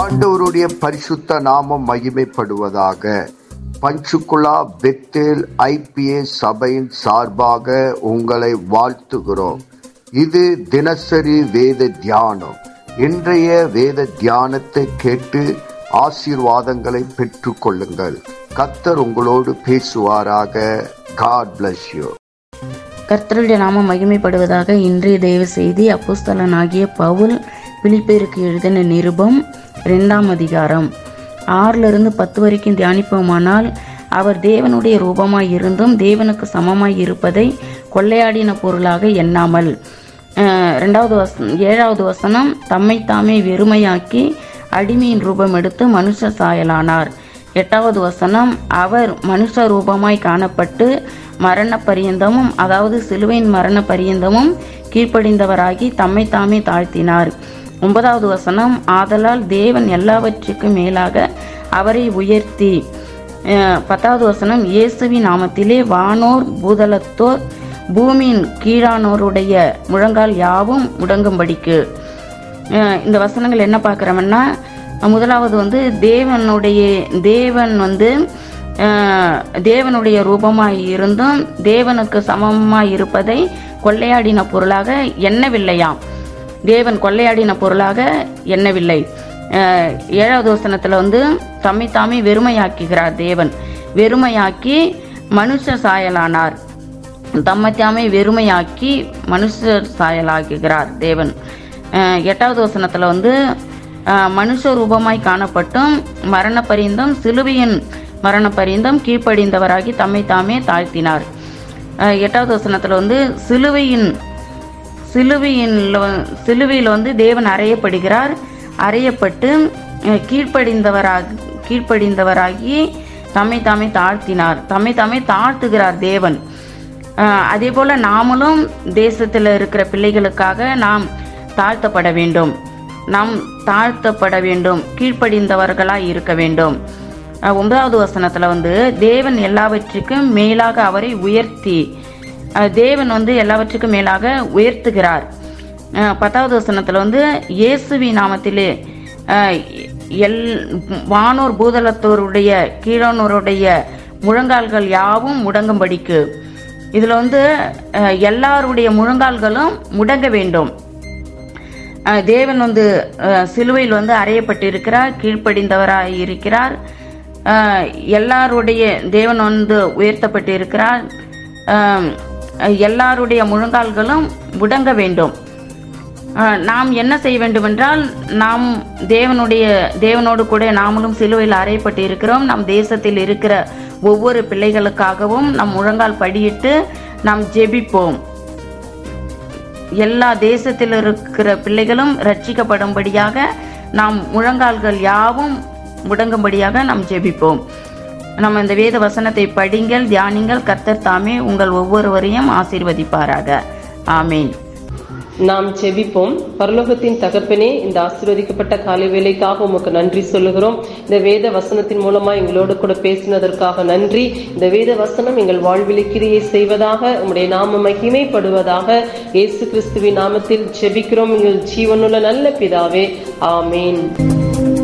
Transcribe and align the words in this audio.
ஆண்டவருடைய 0.00 0.66
பரிசுத்த 0.82 1.38
நாமம் 1.40 1.86
மகிமைப்படுவதாக. 1.88 3.12
பஞ்சுகுலா 3.82 4.56
பெத்தேல் 4.82 5.42
ஐபிஏ 5.64 6.20
சபையின் 6.22 6.88
சார்பாக 7.02 7.76
உங்களை 8.10 8.50
வாழ்த்துகிறோம். 8.74 9.60
இது 10.24 10.42
தினசரி 10.74 11.38
வேத 11.56 11.88
தியானம். 11.88 12.56
இன்றைய 13.06 13.66
வேத 13.76 14.06
தியானத்தை 14.18 14.84
கேட்டு 15.04 15.42
ஆசீர்வாதங்களை 16.04 17.02
பெற்று 17.16 17.52
கொள்ளுங்கள். 17.58 18.16
கத்தர் 18.58 19.00
உங்களோடு 19.06 19.54
பேசுவாராக. 19.66 20.54
காட் 21.14 21.54
பிளஸ் 21.58 21.86
யூ 21.98 22.08
கர்த்தருடைய 23.10 23.56
நாமம் 23.56 23.88
மகிமைப்படுவதாக 23.90 24.74
இன்றைய 24.88 25.18
தெய்வ 25.18 25.44
செய்தி 25.58 25.84
அப்போஸ்தலனாகிய 25.92 26.86
பவுல் 26.96 27.36
பிலிப்பேருக்கு 27.82 28.40
எழுதின 28.48 28.82
நிருபம் 28.82 29.36
ரெண்டாம் 29.92 30.28
அதிகாரம். 30.34 30.88
ஆறிலிருந்து 31.60 32.10
பத்து 32.20 32.38
வரைக்கும் 32.44 32.78
தியானிப்போமானால் 32.80 33.68
அவர் 34.18 34.38
தேவனுடைய 34.48 34.94
ரூபமாய் 35.04 35.48
இருந்தும் 35.58 35.94
தேவனுக்கு 36.04 36.44
சமமாய் 36.54 36.96
இருப்பதை 37.04 37.46
கொள்ளையாடின 37.94 38.54
பொருளாக 38.62 39.06
எண்ணாமல். 39.22 39.70
ரெண்டாவது 40.82 41.14
வசனம் 41.22 41.54
ஏழாவது 41.70 42.02
வசனம் 42.10 42.50
தம்மை 42.72 42.96
தாமே 43.10 43.36
வெறுமையாக்கி 43.48 44.22
அடிமையின் 44.78 45.24
ரூபம் 45.26 45.54
எடுத்து 45.58 45.84
மனுஷ 45.96 46.30
சாயலானார். 46.40 47.10
எட்டாவது 47.60 47.98
வசனம் 48.06 48.50
அவர் 48.84 49.12
மனுஷ 49.30 49.64
ரூபமாய் 49.72 50.24
காணப்பட்டு 50.26 50.86
மரண 51.46 51.72
பரியந்தமும் 51.86 52.50
அதாவது 52.64 52.96
சிலுவையின் 53.08 53.50
மரண 53.56 53.78
பரியந்தமும் 53.90 54.50
கீழ்ப்படிந்தவராகி 54.92 55.86
தம்மை 56.00 56.24
தாமே 56.34 56.58
தாழ்த்தினார். 56.68 57.30
ஒன்பதாவது 57.86 58.26
வசனம் 58.34 58.74
ஆதலால் 58.98 59.42
தேவன் 59.56 59.86
எல்லாவற்றுக்கும் 59.96 60.76
மேலாக 60.78 61.16
அவரை 61.78 62.04
உயர்த்தி. 62.20 62.72
பத்தாவது 63.88 64.24
வசனம் 64.30 64.62
இயேசுவின் 64.72 65.26
நாமத்திலே 65.28 65.76
வானோர் 65.92 66.44
பூதலத்தோர் 66.62 67.44
பூமியின் 67.96 68.42
கீழானோருடைய 68.62 69.52
முழங்கால் 69.92 70.34
யாவும் 70.44 70.84
முடங்கும்படிக்கு. 71.00 71.78
இந்த 73.06 73.16
வசனங்கள் 73.26 73.66
என்ன 73.66 73.78
பார்க்குறோம்னா 73.86 74.42
முதலாவது 75.14 75.54
வந்து 75.62 75.80
தேவனுடைய 76.10 76.82
தேவன் 77.30 77.74
வந்து 77.86 78.10
தேவனுடைய 79.70 80.18
ரூபமாக 80.28 80.82
இருந்தும் 80.92 81.38
தேவனுக்கு 81.70 82.18
சமமாக 82.30 82.92
இருப்பதை 82.96 83.40
கொள்ளையாடின 83.84 84.44
பொருளாக 84.52 84.94
எண்ணவில்லையாம். 85.28 85.98
தேவன் 86.64 87.02
கொள்ளையாடின 87.02 87.54
பொருளாக 87.58 88.26
எண்ணவில்லை. 88.44 89.06
ஏழாவது 90.08 90.48
வசனத்தில் 90.50 90.98
வந்து 91.00 91.20
தம்மை 91.62 91.90
தாமே 91.90 92.20
வெறுமையாக்குகிறார் 92.20 93.14
தேவன். 93.14 93.52
வெறுமையாக்கி 93.96 94.78
மனுஷ 95.38 95.76
சாயலானார். 95.84 96.56
தம்மை 97.44 97.70
தாமே 97.72 98.08
வெறுமையாக்கி 98.08 98.92
மனுஷர் 99.32 99.86
சாயலாக்குகிறார் 99.98 100.98
தேவன். 100.98 101.32
எட்டாவது 102.22 102.60
வசனத்தில் 102.60 103.10
வந்து 103.12 103.32
மனுஷ 104.40 104.62
ரூபமாய் 104.78 105.26
காணப்பட்டும் 105.28 105.94
மரண 106.22 106.58
பரிந்தம் 106.68 107.12
சிலுவையின் 107.22 107.82
மரண 108.22 108.48
பரிந்தம் 108.48 109.00
கீழ்ப்படிந்தவராகி 109.06 109.92
தம்மை 109.96 110.22
தாமே 110.26 110.58
தாழ்த்தினார். 110.58 111.24
எட்டாவது 112.26 112.52
வசனத்தில் 112.52 112.98
வந்து 113.00 113.18
சிலுவையின் 113.46 114.16
சிலுவையில் 115.12 115.96
சிலுவையில் 116.46 116.92
வந்து 116.94 117.10
தேவன் 117.24 117.48
அறையப்படுகிறார். 117.54 118.32
அறையப்பட்டு 118.86 119.50
கீழ்ப்படிந்தவராக 120.30 121.36
கீழ்ப்படிந்தவராகி 121.68 122.76
தம்மை 123.36 123.58
தாமே 123.62 123.86
தாழ்த்தினார். 123.98 124.58
தம்மை 124.72 124.92
தாமே 125.00 125.18
தாழ்த்துகிறார் 125.32 125.98
தேவன். 125.98 126.36
அதே 127.54 127.68
போல் 127.76 128.00
நாமளும் 128.08 128.60
தேசத்தில் 129.02 129.48
இருக்கிற 129.54 129.82
பிள்ளைகளுக்காக 129.92 130.68
நாம் 130.84 131.04
தாழ்த்தப்பட 131.56 132.08
வேண்டும். 132.18 132.52
நாம் 133.14 133.32
தாழ்த்தப்பட 133.66 134.36
வேண்டும். 134.46 134.80
கீழ்ப்படிந்தவர்களாக 134.98 136.08
இருக்க 136.12 136.32
வேண்டும். 136.42 136.76
ஒன்பதாவது 137.60 137.96
வசனத்தில் 138.04 138.50
வந்து 138.52 138.72
தேவன் 138.98 139.36
எல்லாவற்றிற்கும் 139.48 140.28
மேலாக 140.38 140.76
அவரை 140.90 141.10
உயர்த்தி 141.26 141.78
தேவன் 142.80 143.10
வந்து 143.16 143.32
எல்லாவற்றுக்கும் 143.42 143.94
மேலாக 143.96 144.32
உயர்த்துகிறார். 144.58 145.24
பத்தாவது 146.22 146.52
வசனத்தில் 146.58 147.02
வந்து 147.04 147.20
இயேசுவி 147.60 148.08
நாமத்திலே 148.18 148.70
எல் 150.26 150.42
வானோர் 151.12 151.54
பூதலத்தோருடைய 151.60 152.50
கீழனோருடைய 152.84 153.64
முழங்கால்கள் 154.26 154.86
யாவும் 154.98 155.40
முடங்கும்படிக்கு. 155.46 156.20
இதில் 156.96 157.18
வந்து 157.20 157.40
எல்லாருடைய 158.30 158.88
முழங்கால்களும் 158.98 159.74
முடங்க 159.98 160.28
வேண்டும். 160.36 160.70
தேவன் 162.32 162.60
வந்து 162.64 162.84
சிலுவையில் 163.54 163.98
வந்து 163.98 164.14
அறையப்பட்டிருக்கிறார் 164.20 165.10
கீழ்ப்படிந்தவராய் 165.22 166.14
இருக்கிறார் 166.24 166.74
எல்லாருடைய 168.18 168.82
தேவன் 169.16 169.42
வந்து 169.48 169.76
உயர்த்தப்பட்டிருக்கிறார். 170.00 171.02
எல்லாருடைய 172.86 173.44
முழங்கால்களும் 173.44 174.24
முடங்க 174.60 174.92
வேண்டும். 174.94 175.34
நாம் 176.70 176.90
என்ன 176.92 177.18
செய்ய 177.18 177.38
வேண்டுமென்றால் 177.38 178.02
நாம் 178.42 178.64
தேவனுடைய 179.08 179.64
தேவனோடு 180.00 180.42
கூட 180.46 180.72
நாமளும் 180.72 181.16
சிலுவையில் 181.20 181.58
அறையப்பட்டு 181.58 181.98
இருக்கிறோம். 181.98 182.44
நம் 182.44 182.64
தேசத்தில் 182.64 183.16
இருக்கிற 183.16 183.68
ஒவ்வொரு 184.00 184.40
பிள்ளைகளுக்காகவும் 184.50 185.48
நம் 185.58 185.72
முழங்கால் 185.72 186.20
படியிட்டு 186.20 186.72
நாம் 187.22 187.42
ஜெபிப்போம். 187.54 188.18
எல்லா 189.90 190.34
தேசத்தில் 190.34 190.92
இருக்கிற 190.92 191.56
பிள்ளைகளும் 191.56 192.18
ரட்சிக்கப்படும்படியாக 192.28 193.46
நாம் 193.92 194.16
முழங்கால்கள் 194.34 195.00
யாவும் 195.00 195.54
முடங்கும்படியாக 196.08 196.82
நாம் 196.82 197.04
ஜெபிப்போம். 197.04 197.60
நம்ம 198.38 198.60
இந்த 198.60 198.74
வேத 198.74 198.98
வசனத்தை 198.98 199.46
படிங்கள் 199.46 200.08
தியானிங்கள் 200.08 200.62
கர்த்தர் 200.62 200.98
தாமே 200.98 201.38
உங்கள் 201.38 201.70
ஒவ்வொருவரையும் 201.70 202.50
ஆசீர்வதிப்பாராக. 202.50 203.58
ஆமீன். 204.06 204.50
நாம் 205.38 205.76
செவிப்போம் 205.76 206.40
பரலோகத்தின் 206.58 207.18
தகப்பனே 207.24 207.80
இந்த 207.80 208.00
ஆசீர்வதிக்கப்பட்ட 208.00 208.84
காலை 208.84 209.08
வேலைக்காக 209.08 209.64
உமக்கு 209.64 209.90
நன்றி 209.90 210.22
சொல்லுகிறோம். 210.22 210.84
இந்த 211.02 211.18
வேத 211.18 211.50
வசனத்தின் 211.50 212.00
மூலமா 212.00 212.34
எங்களோடு 212.34 212.76
கூட 212.76 212.92
பேசினதற்காக 212.92 213.82
நன்றி. 213.82 214.24
இந்த 214.54 214.68
வேத 214.68 214.94
வசனம் 214.94 215.36
எங்கள் 215.36 215.58
வாழ்வில் 215.58 216.12
கிரியை 216.12 216.40
செய்வதாக 216.40 217.10
உங்களுடைய 217.10 217.48
நாம 217.48 217.88
மகிமைப்படுவதாக 217.88 219.04
இயேசு 219.32 219.68
கிறிஸ்துவின் 219.68 220.18
நாமத்தில் 220.18 220.66
செபிக்கிறோம். 220.80 221.34
எங்கள் 221.36 221.62
ஜீவனுள்ள 221.76 222.20
நல்ல 222.20 222.50
பிதாவே. 222.50 223.14
ஆமேன். 223.40 224.77